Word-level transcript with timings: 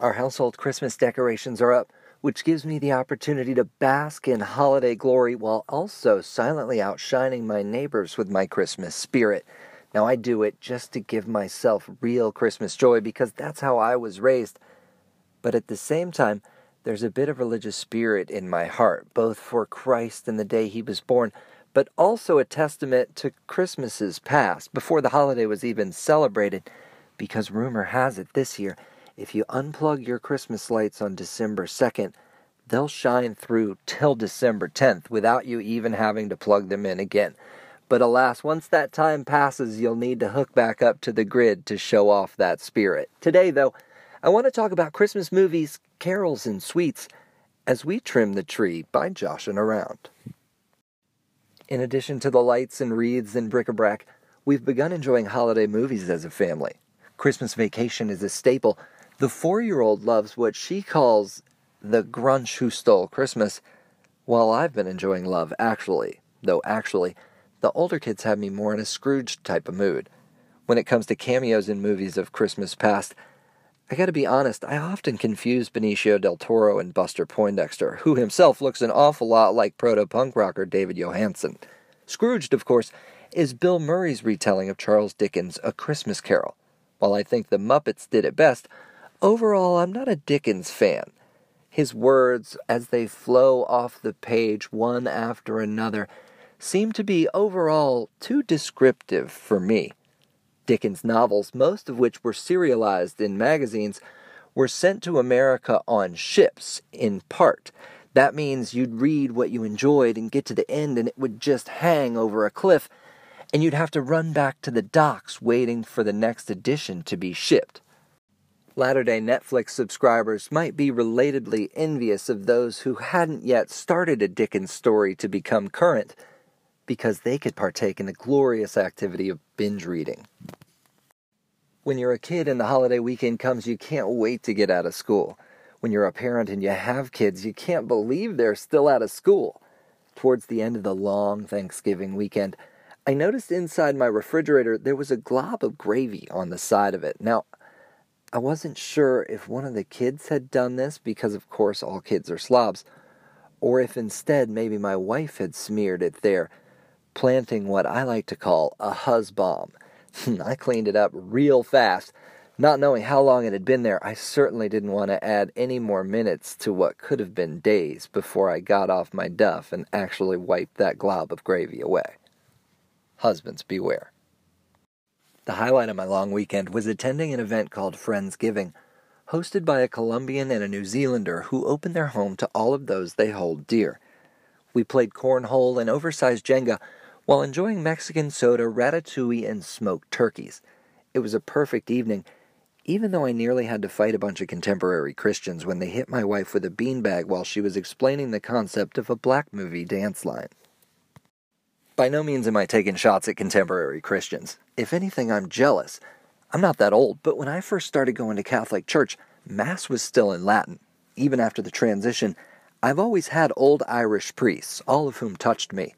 Our 0.00 0.14
household 0.14 0.56
Christmas 0.56 0.96
decorations 0.96 1.60
are 1.60 1.74
up, 1.74 1.92
which 2.22 2.42
gives 2.42 2.64
me 2.64 2.78
the 2.78 2.92
opportunity 2.92 3.52
to 3.52 3.64
bask 3.64 4.26
in 4.26 4.40
holiday 4.40 4.94
glory 4.94 5.34
while 5.34 5.66
also 5.68 6.22
silently 6.22 6.80
outshining 6.80 7.46
my 7.46 7.62
neighbors 7.62 8.16
with 8.16 8.30
my 8.30 8.46
Christmas 8.46 8.94
spirit. 8.94 9.44
Now, 9.92 10.06
I 10.06 10.16
do 10.16 10.42
it 10.42 10.58
just 10.58 10.92
to 10.92 11.00
give 11.00 11.28
myself 11.28 11.90
real 12.00 12.32
Christmas 12.32 12.76
joy 12.76 13.02
because 13.02 13.32
that's 13.32 13.60
how 13.60 13.76
I 13.76 13.94
was 13.96 14.20
raised. 14.20 14.58
But 15.42 15.54
at 15.54 15.66
the 15.66 15.76
same 15.76 16.12
time, 16.12 16.40
there's 16.84 17.02
a 17.02 17.10
bit 17.10 17.28
of 17.28 17.38
religious 17.38 17.76
spirit 17.76 18.30
in 18.30 18.48
my 18.48 18.64
heart, 18.64 19.06
both 19.12 19.38
for 19.38 19.66
Christ 19.66 20.26
and 20.26 20.38
the 20.38 20.46
day 20.46 20.68
he 20.68 20.80
was 20.80 21.02
born, 21.02 21.30
but 21.74 21.90
also 21.98 22.38
a 22.38 22.44
testament 22.46 23.16
to 23.16 23.32
Christmases 23.46 24.18
past, 24.18 24.72
before 24.72 25.02
the 25.02 25.10
holiday 25.10 25.44
was 25.44 25.62
even 25.62 25.92
celebrated, 25.92 26.70
because 27.18 27.50
rumor 27.50 27.84
has 27.84 28.18
it 28.18 28.28
this 28.32 28.58
year 28.58 28.78
if 29.20 29.34
you 29.34 29.44
unplug 29.50 30.06
your 30.06 30.18
Christmas 30.18 30.70
lights 30.70 31.02
on 31.02 31.14
December 31.14 31.66
2nd, 31.66 32.14
they'll 32.66 32.88
shine 32.88 33.34
through 33.34 33.76
till 33.84 34.14
December 34.14 34.66
10th 34.66 35.10
without 35.10 35.44
you 35.44 35.60
even 35.60 35.92
having 35.92 36.30
to 36.30 36.38
plug 36.38 36.70
them 36.70 36.86
in 36.86 36.98
again. 36.98 37.34
But 37.90 38.00
alas, 38.00 38.42
once 38.42 38.66
that 38.68 38.92
time 38.92 39.26
passes, 39.26 39.78
you'll 39.78 39.94
need 39.94 40.20
to 40.20 40.30
hook 40.30 40.54
back 40.54 40.80
up 40.80 41.02
to 41.02 41.12
the 41.12 41.24
grid 41.24 41.66
to 41.66 41.76
show 41.76 42.08
off 42.08 42.34
that 42.36 42.62
spirit. 42.62 43.10
Today, 43.20 43.50
though, 43.50 43.74
I 44.22 44.30
want 44.30 44.46
to 44.46 44.50
talk 44.50 44.72
about 44.72 44.94
Christmas 44.94 45.30
movies, 45.30 45.80
carols, 45.98 46.46
and 46.46 46.62
sweets 46.62 47.06
as 47.66 47.84
we 47.84 48.00
trim 48.00 48.32
the 48.32 48.42
tree 48.42 48.86
by 48.90 49.10
joshing 49.10 49.58
around. 49.58 50.08
In 51.68 51.82
addition 51.82 52.20
to 52.20 52.30
the 52.30 52.42
lights 52.42 52.80
and 52.80 52.96
wreaths 52.96 53.34
and 53.34 53.50
bric-a-brac, 53.50 54.06
we've 54.46 54.64
begun 54.64 54.92
enjoying 54.92 55.26
holiday 55.26 55.66
movies 55.66 56.08
as 56.08 56.24
a 56.24 56.30
family. 56.30 56.72
Christmas 57.18 57.52
Vacation 57.52 58.08
is 58.08 58.22
a 58.22 58.30
staple, 58.30 58.78
the 59.20 59.28
four 59.28 59.60
year 59.60 59.80
old 59.80 60.02
loves 60.02 60.36
what 60.36 60.56
she 60.56 60.80
calls 60.80 61.42
the 61.82 62.02
Grinch 62.02 62.56
who 62.56 62.70
stole 62.70 63.06
Christmas, 63.06 63.60
while 64.24 64.50
I've 64.50 64.72
been 64.72 64.86
enjoying 64.86 65.26
Love 65.26 65.52
Actually, 65.58 66.20
though 66.42 66.62
actually, 66.64 67.14
the 67.60 67.70
older 67.72 67.98
kids 67.98 68.22
have 68.22 68.38
me 68.38 68.48
more 68.48 68.72
in 68.72 68.80
a 68.80 68.86
Scrooge 68.86 69.42
type 69.42 69.68
of 69.68 69.74
mood. 69.74 70.08
When 70.64 70.78
it 70.78 70.86
comes 70.86 71.04
to 71.06 71.14
cameos 71.14 71.68
in 71.68 71.82
movies 71.82 72.16
of 72.16 72.32
Christmas 72.32 72.74
past, 72.74 73.14
I 73.90 73.94
gotta 73.94 74.10
be 74.10 74.24
honest, 74.24 74.64
I 74.64 74.78
often 74.78 75.18
confuse 75.18 75.68
Benicio 75.68 76.18
del 76.18 76.38
Toro 76.38 76.78
and 76.78 76.94
Buster 76.94 77.26
Poindexter, 77.26 77.96
who 77.96 78.14
himself 78.14 78.62
looks 78.62 78.80
an 78.80 78.90
awful 78.90 79.28
lot 79.28 79.54
like 79.54 79.76
proto 79.76 80.06
punk 80.06 80.34
rocker 80.34 80.64
David 80.64 80.96
Johansen. 80.96 81.58
Scrooged, 82.06 82.54
of 82.54 82.64
course, 82.64 82.90
is 83.34 83.52
Bill 83.52 83.80
Murray's 83.80 84.24
retelling 84.24 84.70
of 84.70 84.78
Charles 84.78 85.12
Dickens' 85.12 85.58
A 85.62 85.72
Christmas 85.72 86.22
Carol. 86.22 86.56
While 86.98 87.12
I 87.12 87.22
think 87.22 87.48
the 87.48 87.58
Muppets 87.58 88.08
did 88.08 88.24
it 88.24 88.34
best, 88.34 88.66
Overall, 89.22 89.78
I'm 89.78 89.92
not 89.92 90.08
a 90.08 90.16
Dickens 90.16 90.70
fan. 90.70 91.10
His 91.68 91.94
words, 91.94 92.56
as 92.70 92.86
they 92.88 93.06
flow 93.06 93.64
off 93.64 94.00
the 94.00 94.14
page 94.14 94.72
one 94.72 95.06
after 95.06 95.60
another, 95.60 96.08
seem 96.58 96.92
to 96.92 97.04
be 97.04 97.28
overall 97.34 98.08
too 98.18 98.42
descriptive 98.42 99.30
for 99.30 99.60
me. 99.60 99.92
Dickens' 100.64 101.04
novels, 101.04 101.52
most 101.54 101.90
of 101.90 101.98
which 101.98 102.24
were 102.24 102.32
serialized 102.32 103.20
in 103.20 103.36
magazines, 103.36 104.00
were 104.54 104.68
sent 104.68 105.02
to 105.02 105.18
America 105.18 105.82
on 105.86 106.14
ships, 106.14 106.80
in 106.90 107.20
part. 107.28 107.72
That 108.14 108.34
means 108.34 108.72
you'd 108.72 109.02
read 109.02 109.32
what 109.32 109.50
you 109.50 109.64
enjoyed 109.64 110.16
and 110.16 110.30
get 110.30 110.46
to 110.46 110.54
the 110.54 110.68
end, 110.70 110.96
and 110.96 111.08
it 111.08 111.18
would 111.18 111.40
just 111.40 111.68
hang 111.68 112.16
over 112.16 112.46
a 112.46 112.50
cliff, 112.50 112.88
and 113.52 113.62
you'd 113.62 113.74
have 113.74 113.90
to 113.90 114.00
run 114.00 114.32
back 114.32 114.62
to 114.62 114.70
the 114.70 114.82
docks 114.82 115.42
waiting 115.42 115.84
for 115.84 116.02
the 116.02 116.12
next 116.12 116.50
edition 116.50 117.02
to 117.02 117.18
be 117.18 117.34
shipped. 117.34 117.82
Latter 118.80 119.04
day 119.04 119.20
Netflix 119.20 119.72
subscribers 119.72 120.50
might 120.50 120.74
be 120.74 120.90
relatedly 120.90 121.68
envious 121.74 122.30
of 122.30 122.46
those 122.46 122.78
who 122.78 122.94
hadn't 122.94 123.44
yet 123.44 123.68
started 123.68 124.22
a 124.22 124.26
Dickens 124.26 124.72
story 124.72 125.14
to 125.16 125.28
become 125.28 125.68
current 125.68 126.16
because 126.86 127.20
they 127.20 127.36
could 127.36 127.54
partake 127.54 128.00
in 128.00 128.06
the 128.06 128.14
glorious 128.14 128.78
activity 128.78 129.28
of 129.28 129.38
binge 129.58 129.84
reading. 129.84 130.26
When 131.82 131.98
you're 131.98 132.14
a 132.14 132.18
kid 132.18 132.48
and 132.48 132.58
the 132.58 132.68
holiday 132.68 133.00
weekend 133.00 133.38
comes, 133.38 133.66
you 133.66 133.76
can't 133.76 134.08
wait 134.08 134.42
to 134.44 134.54
get 134.54 134.70
out 134.70 134.86
of 134.86 134.94
school. 134.94 135.38
When 135.80 135.92
you're 135.92 136.06
a 136.06 136.10
parent 136.10 136.48
and 136.48 136.62
you 136.62 136.70
have 136.70 137.12
kids, 137.12 137.44
you 137.44 137.52
can't 137.52 137.86
believe 137.86 138.38
they're 138.38 138.54
still 138.54 138.88
out 138.88 139.02
of 139.02 139.10
school. 139.10 139.60
Towards 140.16 140.46
the 140.46 140.62
end 140.62 140.74
of 140.74 140.84
the 140.84 140.94
long 140.94 141.44
Thanksgiving 141.44 142.16
weekend, 142.16 142.56
I 143.06 143.12
noticed 143.12 143.52
inside 143.52 143.94
my 143.94 144.06
refrigerator 144.06 144.78
there 144.78 144.96
was 144.96 145.10
a 145.10 145.18
glob 145.18 145.62
of 145.62 145.76
gravy 145.76 146.26
on 146.30 146.48
the 146.48 146.56
side 146.56 146.94
of 146.94 147.04
it. 147.04 147.18
Now, 147.20 147.44
I 148.32 148.38
wasn't 148.38 148.78
sure 148.78 149.26
if 149.28 149.48
one 149.48 149.64
of 149.64 149.74
the 149.74 149.82
kids 149.82 150.28
had 150.28 150.52
done 150.52 150.76
this 150.76 150.98
because, 150.98 151.34
of 151.34 151.50
course, 151.50 151.82
all 151.82 152.00
kids 152.00 152.30
are 152.30 152.38
slobs, 152.38 152.84
or 153.60 153.80
if 153.80 153.96
instead 153.96 154.48
maybe 154.48 154.78
my 154.78 154.94
wife 154.94 155.38
had 155.38 155.56
smeared 155.56 156.00
it 156.00 156.22
there, 156.22 156.48
planting 157.12 157.66
what 157.66 157.86
I 157.86 158.04
like 158.04 158.26
to 158.26 158.36
call 158.36 158.76
a 158.78 158.92
huzz 158.92 159.32
bomb. 159.34 159.72
I 160.44 160.54
cleaned 160.54 160.86
it 160.86 160.94
up 160.94 161.10
real 161.12 161.64
fast. 161.64 162.12
Not 162.56 162.78
knowing 162.78 163.02
how 163.02 163.20
long 163.20 163.46
it 163.46 163.52
had 163.52 163.64
been 163.64 163.82
there, 163.82 164.04
I 164.06 164.14
certainly 164.14 164.68
didn't 164.68 164.92
want 164.92 165.08
to 165.10 165.24
add 165.24 165.50
any 165.56 165.80
more 165.80 166.04
minutes 166.04 166.54
to 166.58 166.72
what 166.72 166.98
could 166.98 167.18
have 167.18 167.34
been 167.34 167.58
days 167.58 168.06
before 168.06 168.48
I 168.48 168.60
got 168.60 168.90
off 168.90 169.12
my 169.12 169.26
duff 169.26 169.72
and 169.72 169.86
actually 169.92 170.36
wiped 170.36 170.76
that 170.76 170.98
glob 170.98 171.32
of 171.32 171.42
gravy 171.42 171.80
away. 171.80 172.16
Husbands, 173.16 173.64
beware. 173.64 174.12
The 175.50 175.56
highlight 175.56 175.88
of 175.88 175.96
my 175.96 176.04
long 176.04 176.30
weekend 176.30 176.68
was 176.68 176.86
attending 176.86 177.34
an 177.34 177.40
event 177.40 177.72
called 177.72 177.96
Friendsgiving, 177.96 178.72
hosted 179.30 179.64
by 179.64 179.80
a 179.80 179.88
Colombian 179.88 180.48
and 180.52 180.62
a 180.62 180.68
New 180.68 180.84
Zealander 180.84 181.42
who 181.42 181.66
opened 181.66 181.96
their 181.96 182.06
home 182.06 182.36
to 182.36 182.48
all 182.54 182.72
of 182.72 182.86
those 182.86 183.14
they 183.14 183.32
hold 183.32 183.66
dear. 183.66 183.98
We 184.74 184.84
played 184.84 185.12
cornhole 185.12 185.80
and 185.80 185.90
oversized 185.90 186.46
Jenga 186.46 186.78
while 187.26 187.42
enjoying 187.42 187.82
Mexican 187.82 188.30
soda, 188.30 188.62
ratatouille, 188.62 189.50
and 189.50 189.64
smoked 189.64 190.12
turkeys. 190.12 190.62
It 191.14 191.18
was 191.18 191.34
a 191.34 191.40
perfect 191.40 191.90
evening, 191.90 192.24
even 192.84 193.10
though 193.10 193.26
I 193.26 193.32
nearly 193.32 193.66
had 193.66 193.82
to 193.82 193.88
fight 193.88 194.14
a 194.14 194.20
bunch 194.20 194.40
of 194.40 194.46
contemporary 194.46 195.14
Christians 195.14 195.66
when 195.66 195.80
they 195.80 195.88
hit 195.88 196.08
my 196.08 196.22
wife 196.22 196.54
with 196.54 196.64
a 196.64 196.70
beanbag 196.70 197.24
while 197.24 197.42
she 197.42 197.60
was 197.60 197.76
explaining 197.76 198.30
the 198.30 198.38
concept 198.38 198.98
of 198.98 199.10
a 199.10 199.16
black 199.16 199.52
movie 199.52 199.84
dance 199.84 200.24
line. 200.24 200.50
By 202.00 202.08
no 202.08 202.22
means 202.22 202.48
am 202.48 202.56
I 202.56 202.64
taking 202.64 202.94
shots 202.94 203.28
at 203.28 203.36
contemporary 203.36 204.00
Christians. 204.00 204.56
If 204.74 204.94
anything, 204.94 205.30
I'm 205.30 205.50
jealous. 205.50 206.00
I'm 206.50 206.62
not 206.62 206.78
that 206.78 206.94
old, 206.94 207.22
but 207.22 207.36
when 207.36 207.46
I 207.46 207.60
first 207.60 207.86
started 207.86 208.14
going 208.14 208.38
to 208.38 208.42
Catholic 208.42 208.86
Church, 208.86 209.18
Mass 209.44 209.90
was 209.90 210.00
still 210.00 210.32
in 210.32 210.46
Latin. 210.46 210.78
Even 211.16 211.40
after 211.40 211.60
the 211.60 211.70
transition, 211.70 212.36
I've 212.82 212.98
always 212.98 213.28
had 213.28 213.52
old 213.54 213.82
Irish 213.86 214.34
priests, 214.34 214.80
all 214.86 215.08
of 215.08 215.18
whom 215.18 215.36
touched 215.36 215.74
me 215.74 215.94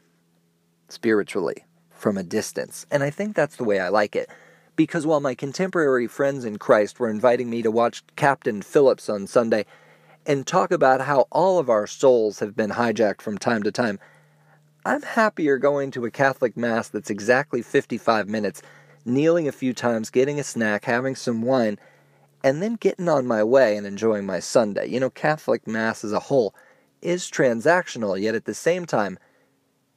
spiritually 0.88 1.66
from 1.92 2.18
a 2.18 2.24
distance. 2.24 2.84
And 2.90 3.04
I 3.04 3.10
think 3.10 3.36
that's 3.36 3.54
the 3.54 3.62
way 3.62 3.78
I 3.78 3.88
like 3.88 4.16
it. 4.16 4.28
Because 4.74 5.06
while 5.06 5.20
my 5.20 5.36
contemporary 5.36 6.08
friends 6.08 6.44
in 6.44 6.58
Christ 6.58 6.98
were 6.98 7.10
inviting 7.10 7.48
me 7.48 7.62
to 7.62 7.70
watch 7.70 8.02
Captain 8.16 8.60
Phillips 8.60 9.08
on 9.08 9.28
Sunday 9.28 9.66
and 10.26 10.48
talk 10.48 10.72
about 10.72 11.02
how 11.02 11.28
all 11.30 11.60
of 11.60 11.70
our 11.70 11.86
souls 11.86 12.40
have 12.40 12.56
been 12.56 12.70
hijacked 12.70 13.22
from 13.22 13.38
time 13.38 13.62
to 13.62 13.70
time, 13.70 14.00
I'm 14.84 15.02
happier 15.02 15.58
going 15.58 15.92
to 15.92 16.04
a 16.06 16.10
Catholic 16.10 16.56
Mass 16.56 16.88
that's 16.88 17.10
exactly 17.10 17.62
55 17.62 18.28
minutes, 18.28 18.62
kneeling 19.04 19.46
a 19.46 19.52
few 19.52 19.72
times, 19.72 20.10
getting 20.10 20.40
a 20.40 20.44
snack, 20.44 20.86
having 20.86 21.14
some 21.14 21.42
wine, 21.42 21.78
and 22.42 22.60
then 22.60 22.74
getting 22.74 23.08
on 23.08 23.24
my 23.24 23.44
way 23.44 23.76
and 23.76 23.86
enjoying 23.86 24.26
my 24.26 24.40
Sunday. 24.40 24.88
You 24.88 24.98
know, 24.98 25.10
Catholic 25.10 25.68
Mass 25.68 26.02
as 26.02 26.12
a 26.12 26.18
whole 26.18 26.52
is 27.00 27.30
transactional, 27.30 28.20
yet 28.20 28.34
at 28.34 28.44
the 28.44 28.54
same 28.54 28.84
time, 28.84 29.20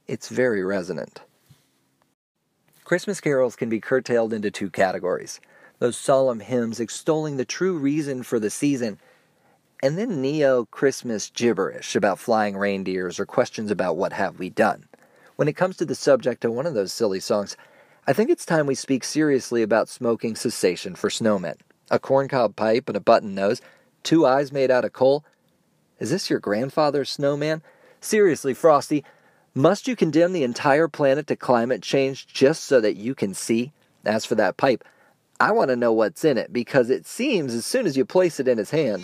it's 0.08 0.30
very 0.30 0.64
resonant. 0.64 1.22
Christmas 2.84 3.20
carols 3.20 3.56
can 3.56 3.70
be 3.70 3.80
curtailed 3.80 4.34
into 4.34 4.52
two 4.52 4.70
categories 4.70 5.40
those 5.80 5.98
solemn 5.98 6.40
hymns 6.40 6.80
extolling 6.80 7.36
the 7.36 7.44
true 7.44 7.78
reason 7.78 8.24
for 8.24 8.40
the 8.40 8.50
season 8.50 8.98
and 9.84 9.98
then 9.98 10.22
neo 10.22 10.66
Christmas 10.66 11.30
gibberish 11.30 11.96
about 11.96 12.20
flying 12.20 12.58
reindeers 12.58 13.20
or 13.20 13.26
questions 13.26 13.72
about 13.72 13.98
what 13.98 14.14
have 14.14 14.40
we 14.40 14.50
done. 14.50 14.86
When 15.36 15.48
it 15.48 15.58
comes 15.58 15.78
to 15.78 15.86
the 15.86 15.96
subject 15.96 16.46
of 16.46 16.54
one 16.54 16.66
of 16.66 16.74
those 16.74 16.94
silly 16.94 17.20
songs, 17.20 17.58
I 18.08 18.14
think 18.14 18.30
it's 18.30 18.46
time 18.46 18.68
we 18.68 18.76
speak 18.76 19.04
seriously 19.04 19.62
about 19.62 19.90
smoking 19.90 20.36
cessation 20.36 20.96
for 20.96 21.10
snowmen. 21.10 21.58
A 21.92 22.00
corncob 22.00 22.56
pipe 22.56 22.88
and 22.88 22.96
a 22.96 23.02
button 23.02 23.36
nose, 23.36 23.62
two 24.04 24.26
eyes 24.26 24.52
made 24.52 24.72
out 24.72 24.86
of 24.86 24.94
coal. 24.94 25.26
Is 26.00 26.10
this 26.10 26.30
your 26.30 26.40
grandfather's 26.40 27.10
snowman? 27.10 27.62
Seriously, 28.00 28.54
Frosty, 28.54 29.04
must 29.54 29.88
you 29.88 29.96
condemn 29.96 30.34
the 30.34 30.44
entire 30.44 30.88
planet 30.88 31.28
to 31.28 31.36
climate 31.36 31.82
change 31.82 32.28
just 32.28 32.64
so 32.64 32.80
that 32.82 32.96
you 32.96 33.16
can 33.16 33.34
see? 33.34 33.72
As 34.06 34.26
for 34.26 34.36
that 34.36 34.58
pipe, 34.58 34.84
I 35.40 35.52
want 35.52 35.70
to 35.70 35.76
know 35.76 35.92
what's 35.92 36.24
in 36.24 36.38
it 36.38 36.54
because 36.54 36.90
it 36.90 37.06
seems 37.06 37.54
as 37.54 37.66
soon 37.66 37.86
as 37.86 37.98
you 37.98 38.06
place 38.06 38.40
it 38.40 38.48
in 38.48 38.58
his 38.58 38.70
hand. 38.70 39.04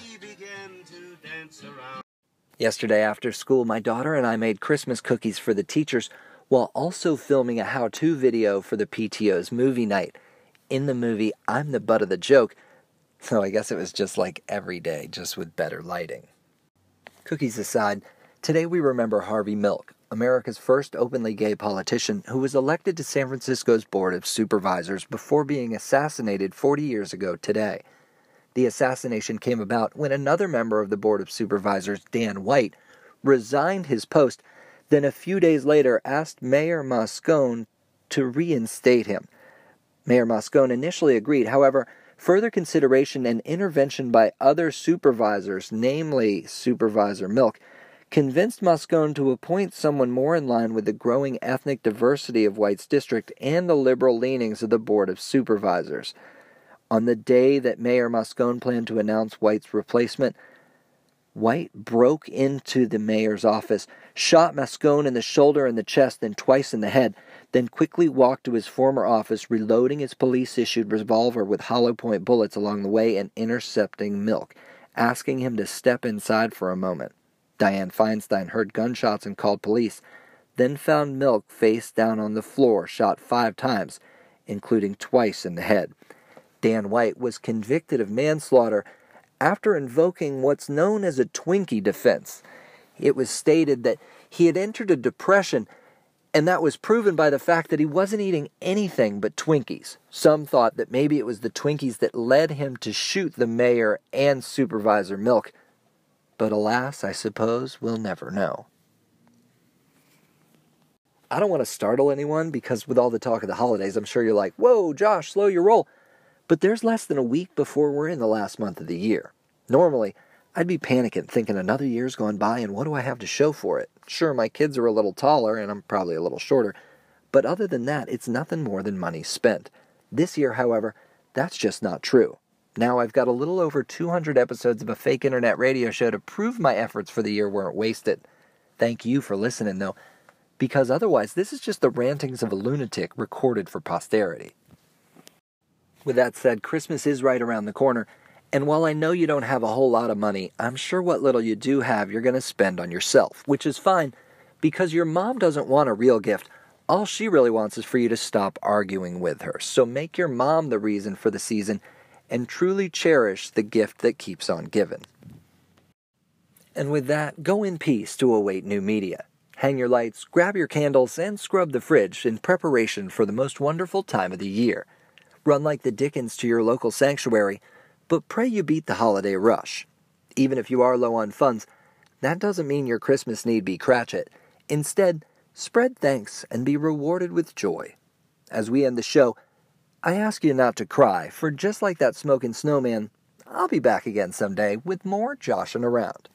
Yesterday 2.58 3.02
after 3.02 3.32
school, 3.32 3.66
my 3.66 3.80
daughter 3.80 4.14
and 4.14 4.26
I 4.26 4.36
made 4.38 4.62
Christmas 4.62 5.02
cookies 5.02 5.40
for 5.40 5.54
the 5.54 5.64
teachers 5.64 6.10
while 6.48 6.72
also 6.76 7.16
filming 7.16 7.60
a 7.60 7.64
how 7.64 7.88
to 7.88 8.16
video 8.16 8.62
for 8.62 8.78
the 8.78 8.86
PTO's 8.86 9.52
movie 9.52 9.86
night. 9.86 10.18
In 10.70 10.86
the 10.86 10.94
movie, 10.94 11.32
I'm 11.48 11.72
the 11.72 11.80
butt 11.80 12.02
of 12.02 12.10
the 12.10 12.18
joke, 12.18 12.56
So 13.20 13.42
I 13.42 13.50
guess 13.50 13.72
it 13.72 13.78
was 13.78 13.94
just 13.94 14.18
like 14.18 14.44
every 14.48 14.80
day, 14.80 15.08
just 15.10 15.38
with 15.38 15.56
better 15.56 15.82
lighting. 15.82 16.28
Cookies 17.24 17.58
aside, 17.58 18.02
today 18.42 18.66
we 18.66 18.80
remember 18.80 19.22
Harvey 19.22 19.56
Milk, 19.56 19.94
America's 20.10 20.58
first 20.58 20.96
openly 20.96 21.34
gay 21.34 21.56
politician 21.56 22.24
who 22.28 22.40
was 22.40 22.56
elected 22.56 22.98
to 22.98 23.04
San 23.04 23.28
Francisco's 23.28 23.86
Board 23.86 24.14
of 24.14 24.26
Supervisors 24.26 25.06
before 25.06 25.44
being 25.44 25.76
assassinated 25.76 26.56
40 26.56 26.84
years 26.84 27.14
ago 27.14 27.36
today. 27.36 27.82
The 28.54 28.66
assassination 28.66 29.38
came 29.38 29.60
about 29.60 29.96
when 29.96 30.12
another 30.12 30.48
member 30.48 30.82
of 30.82 30.90
the 30.90 30.98
Board 30.98 31.22
of 31.22 31.32
Supervisors, 31.32 32.02
Dan 32.12 32.44
White, 32.44 32.76
resigned 33.24 33.86
his 33.86 34.06
post, 34.06 34.44
then 34.90 35.06
a 35.06 35.12
few 35.12 35.40
days 35.40 35.64
later 35.64 36.02
asked 36.04 36.42
Mayor 36.42 36.84
Moscone 36.84 37.66
to 38.10 38.26
reinstate 38.26 39.08
him. 39.08 39.28
Mayor 40.06 40.26
Moscone 40.26 40.72
initially 40.72 41.16
agreed, 41.16 41.48
however, 41.48 41.88
further 42.18 42.52
consideration 42.52 43.26
and 43.26 43.42
intervention 43.42 44.12
by 44.12 44.34
other 44.42 44.72
supervisors, 44.72 45.72
namely 45.72 46.46
Supervisor 46.46 47.28
Milk, 47.28 47.60
convinced 48.10 48.62
Moscone 48.62 49.16
to 49.16 49.32
appoint 49.32 49.74
someone 49.74 50.12
more 50.12 50.36
in 50.36 50.48
line 50.48 50.74
with 50.74 50.84
the 50.86 50.92
growing 50.92 51.40
ethnic 51.42 51.82
diversity 51.82 52.44
of 52.44 52.58
White's 52.58 52.86
district 52.86 53.32
and 53.40 53.70
the 53.70 53.76
liberal 53.76 54.18
leanings 54.18 54.62
of 54.62 54.70
the 54.70 54.78
Board 54.78 55.10
of 55.10 55.22
Supervisors. 55.22 56.14
On 56.92 57.06
the 57.06 57.16
day 57.16 57.58
that 57.58 57.80
Mayor 57.80 58.10
Moscone 58.10 58.60
planned 58.60 58.88
to 58.88 59.00
announce 59.00 59.36
White's 59.36 59.74
replacement, 59.74 60.36
White 61.34 61.74
broke 61.74 62.28
into 62.28 62.86
the 62.86 63.00
mayor's 63.00 63.46
office, 63.46 63.88
shot 64.14 64.54
Moscone 64.54 65.06
in 65.06 65.14
the 65.14 65.22
shoulder 65.22 65.66
and 65.66 65.78
the 65.78 65.84
chest, 65.84 66.20
then 66.20 66.34
twice 66.34 66.74
in 66.74 66.82
the 66.82 66.90
head, 66.90 67.16
then 67.54 67.70
quickly 67.70 68.10
walked 68.10 68.44
to 68.44 68.52
his 68.52 68.68
former 68.68 69.06
office, 69.06 69.50
reloading 69.50 70.00
his 70.00 70.14
police 70.14 70.58
issued 70.58 70.92
revolver 70.92 71.46
with 71.46 71.62
hollow 71.62 71.94
point 71.94 72.26
bullets 72.26 72.58
along 72.58 72.84
the 72.84 72.90
way 72.90 73.16
and 73.16 73.32
intercepting 73.38 74.26
Milk, 74.26 74.54
asking 74.94 75.40
him 75.40 75.56
to 75.56 75.66
step 75.66 76.04
inside 76.04 76.54
for 76.54 76.72
a 76.72 76.76
moment. 76.76 77.14
Dianne 77.58 77.96
Feinstein 77.96 78.50
heard 78.50 78.74
gunshots 78.74 79.26
and 79.26 79.38
called 79.38 79.62
police, 79.62 80.02
then 80.58 80.76
found 80.76 81.18
Milk 81.18 81.50
face 81.50 81.90
down 81.90 82.20
on 82.20 82.34
the 82.34 82.42
floor, 82.42 82.86
shot 82.86 83.22
five 83.22 83.56
times, 83.56 84.02
including 84.46 84.96
twice 84.96 85.46
in 85.46 85.56
the 85.56 85.62
head. 85.62 85.94
Dan 86.62 86.90
White 86.90 87.18
was 87.18 87.38
convicted 87.38 88.00
of 88.00 88.10
manslaughter 88.10 88.86
after 89.40 89.76
invoking 89.76 90.42
what's 90.42 90.70
known 90.70 91.04
as 91.04 91.20
a 91.20 91.26
Twinkie 91.26 91.84
defense. 91.84 92.44
It 93.00 93.16
was 93.16 93.30
stated 93.30 93.84
that 93.84 93.98
he 94.30 94.46
had 94.46 94.56
entered 94.56 94.92
a 94.92 94.96
depression, 94.96 95.68
and 96.34 96.48
that 96.48 96.62
was 96.62 96.78
proven 96.78 97.16
by 97.16 97.30
the 97.30 97.40
fact 97.40 97.70
that 97.72 97.80
he 97.80 97.86
wasn't 97.86 98.22
eating 98.22 98.50
anything 98.62 99.20
but 99.20 99.36
Twinkies. 99.36 99.98
Some 100.10 100.46
thought 100.46 100.78
that 100.78 100.92
maybe 100.92 101.18
it 101.18 101.26
was 101.26 101.40
the 101.40 101.50
Twinkies 101.50 101.98
that 101.98 102.16
led 102.16 102.52
him 102.52 102.78
to 102.78 102.94
shoot 102.94 103.34
the 103.34 103.48
mayor 103.48 104.00
and 104.14 104.44
Supervisor 104.44 105.18
Milk 105.18 105.52
but 106.42 106.52
alas, 106.52 107.04
I 107.04 107.12
suppose 107.12 107.80
we'll 107.84 107.98
never 107.98 108.32
know. 108.32 108.66
I 111.30 111.40
don't 111.40 111.52
want 111.52 111.62
to 111.62 111.68
startle 111.68 112.10
anyone 112.10 112.50
because 112.50 112.88
with 112.88 112.98
all 112.98 113.12
the 113.12 113.20
talk 113.20 113.44
of 113.44 113.48
the 113.48 113.54
holidays, 113.54 113.96
I'm 113.96 114.06
sure 114.06 114.24
you're 114.24 114.34
like, 114.34 114.56
whoa, 114.56 114.92
Josh, 114.92 115.34
slow 115.34 115.46
your 115.46 115.62
roll. 115.62 115.88
But 116.52 116.60
there's 116.60 116.84
less 116.84 117.06
than 117.06 117.18
a 117.18 117.24
week 117.24 117.56
before 117.56 117.94
we're 117.94 118.10
in 118.10 118.20
the 118.20 118.28
last 118.28 118.60
month 118.60 118.82
of 118.82 118.88
the 118.88 118.98
year. 118.98 119.32
Normally, 119.70 120.14
I'd 120.54 120.68
be 120.68 120.78
panicking, 120.78 121.30
thinking 121.30 121.58
another 121.58 121.86
year's 121.86 122.18
gone 122.18 122.36
by 122.36 122.60
and 122.60 122.74
what 122.74 122.84
do 122.84 122.94
I 122.94 123.00
have 123.00 123.20
to 123.20 123.26
show 123.26 123.54
for 123.54 123.80
it? 123.80 123.90
Sure, 124.06 124.34
my 124.34 124.50
kids 124.50 124.78
are 124.78 124.86
a 124.86 124.92
little 124.92 125.14
taller 125.14 125.56
and 125.56 125.72
I'm 125.72 125.84
probably 125.84 126.16
a 126.16 126.22
little 126.22 126.40
shorter, 126.40 126.76
but 127.32 127.46
other 127.46 127.68
than 127.68 127.86
that, 127.86 128.10
it's 128.10 128.28
nothing 128.28 128.66
more 128.66 128.84
than 128.84 129.00
money 129.00 129.24
spent. 129.24 129.70
This 130.12 130.38
year, 130.38 130.52
however, 130.56 130.94
that's 131.34 131.56
just 131.56 131.82
not 131.82 132.04
true. 132.04 132.38
Now 132.76 133.00
I've 133.00 133.14
got 133.14 133.30
a 133.30 133.32
little 133.32 133.62
over 133.62 133.82
200 133.82 134.38
episodes 134.38 134.84
of 134.84 134.90
a 134.90 134.96
fake 134.96 135.24
internet 135.24 135.58
radio 135.58 135.90
show 135.90 136.12
to 136.12 136.20
prove 136.20 136.60
my 136.60 136.76
efforts 136.76 137.10
for 137.10 137.22
the 137.24 137.32
year 137.32 137.48
weren't 137.48 137.78
wasted. 137.78 138.20
Thank 138.78 139.06
you 139.06 139.22
for 139.22 139.38
listening, 139.38 139.80
though, 139.80 139.96
because 140.58 140.92
otherwise, 140.92 141.34
this 141.34 141.54
is 141.54 141.62
just 141.62 141.80
the 141.80 141.90
rantings 141.90 142.44
of 142.44 142.52
a 142.52 142.56
lunatic 142.56 143.14
recorded 143.16 143.70
for 143.70 143.80
posterity. 143.80 144.52
With 146.04 146.16
that 146.16 146.36
said, 146.36 146.64
Christmas 146.64 147.06
is 147.06 147.22
right 147.22 147.42
around 147.42 147.66
the 147.66 147.74
corner, 147.74 148.08
and 148.52 148.68
while 148.68 148.86
I 148.86 148.94
know 148.94 149.12
you 149.12 149.28
don't 149.28 149.44
have 149.44 149.64
a 149.64 149.68
whole 149.68 149.90
lot 149.90 150.10
of 150.10 150.18
money, 150.18 150.52
I'm 150.60 150.76
sure 150.76 151.02
what 151.02 151.22
little 151.22 151.42
you 151.42 151.56
do 151.56 151.82
have 151.82 152.12
you're 152.12 152.22
going 152.22 152.36
to 152.36 152.42
spend 152.42 152.80
on 152.80 152.92
yourself, 152.92 153.44
which 153.46 153.66
is 153.66 153.78
fine 153.78 154.14
because 154.60 154.94
your 154.94 155.06
mom 155.06 155.40
doesn't 155.40 155.68
want 155.68 155.90
a 155.90 155.94
real 155.94 156.20
gift. 156.20 156.50
All 156.90 157.06
she 157.06 157.28
really 157.28 157.50
wants 157.50 157.78
is 157.78 157.86
for 157.86 157.98
you 157.98 158.10
to 158.10 158.18
stop 158.18 158.60
arguing 158.62 159.20
with 159.20 159.44
her. 159.44 159.58
So 159.60 159.86
make 159.86 160.18
your 160.18 160.28
mom 160.28 160.70
the 160.70 160.80
reason 160.80 161.16
for 161.16 161.32
the 161.32 161.40
season 161.40 161.82
and 162.30 162.48
truly 162.48 162.90
cherish 162.90 163.50
the 163.50 163.64
gift 163.64 164.00
that 164.00 164.18
keeps 164.18 164.50
on 164.50 164.66
giving. 164.66 165.04
And 166.76 166.92
with 166.92 167.08
that, 167.08 167.44
go 167.44 167.64
in 167.64 167.78
peace 167.78 168.18
to 168.18 168.34
await 168.34 168.66
new 168.66 168.82
media. 168.82 169.26
Hang 169.58 169.78
your 169.78 169.90
lights, 169.90 170.24
grab 170.24 170.58
your 170.58 170.68
candles, 170.68 171.20
and 171.20 171.40
scrub 171.40 171.72
the 171.72 171.82
fridge 171.82 172.26
in 172.26 172.40
preparation 172.40 173.10
for 173.10 173.26
the 173.26 173.34
most 173.34 173.60
wonderful 173.60 174.04
time 174.04 174.32
of 174.32 174.40
the 174.40 174.48
year. 174.48 174.86
Run 175.44 175.64
like 175.64 175.82
the 175.82 175.92
Dickens 175.92 176.38
to 176.38 176.48
your 176.48 176.62
local 176.62 176.92
sanctuary, 176.92 177.62
but 178.08 178.28
pray 178.28 178.46
you 178.46 178.62
beat 178.62 178.86
the 178.86 178.96
holiday 178.96 179.36
rush. 179.36 179.88
Even 180.36 180.58
if 180.58 180.70
you 180.70 180.82
are 180.82 180.98
low 180.98 181.16
on 181.16 181.32
funds, 181.32 181.66
that 182.22 182.38
doesn't 182.38 182.68
mean 182.68 182.86
your 182.86 183.00
Christmas 183.00 183.46
need 183.46 183.66
be 183.66 183.78
Cratchit. 183.78 184.30
Instead, 184.70 185.26
spread 185.54 185.98
thanks 185.98 186.46
and 186.52 186.64
be 186.64 186.78
rewarded 186.78 187.32
with 187.32 187.56
joy. 187.56 187.96
As 188.52 188.70
we 188.70 188.86
end 188.86 188.98
the 188.98 189.04
show, 189.04 189.36
I 190.04 190.16
ask 190.16 190.44
you 190.44 190.54
not 190.54 190.76
to 190.76 190.86
cry, 190.86 191.30
for 191.30 191.50
just 191.50 191.82
like 191.82 191.98
that 191.98 192.16
smoking 192.16 192.54
snowman, 192.54 193.10
I'll 193.48 193.68
be 193.68 193.80
back 193.80 194.06
again 194.06 194.32
someday 194.32 194.78
with 194.84 195.06
more 195.06 195.36
joshing 195.36 195.84
around. 195.84 196.30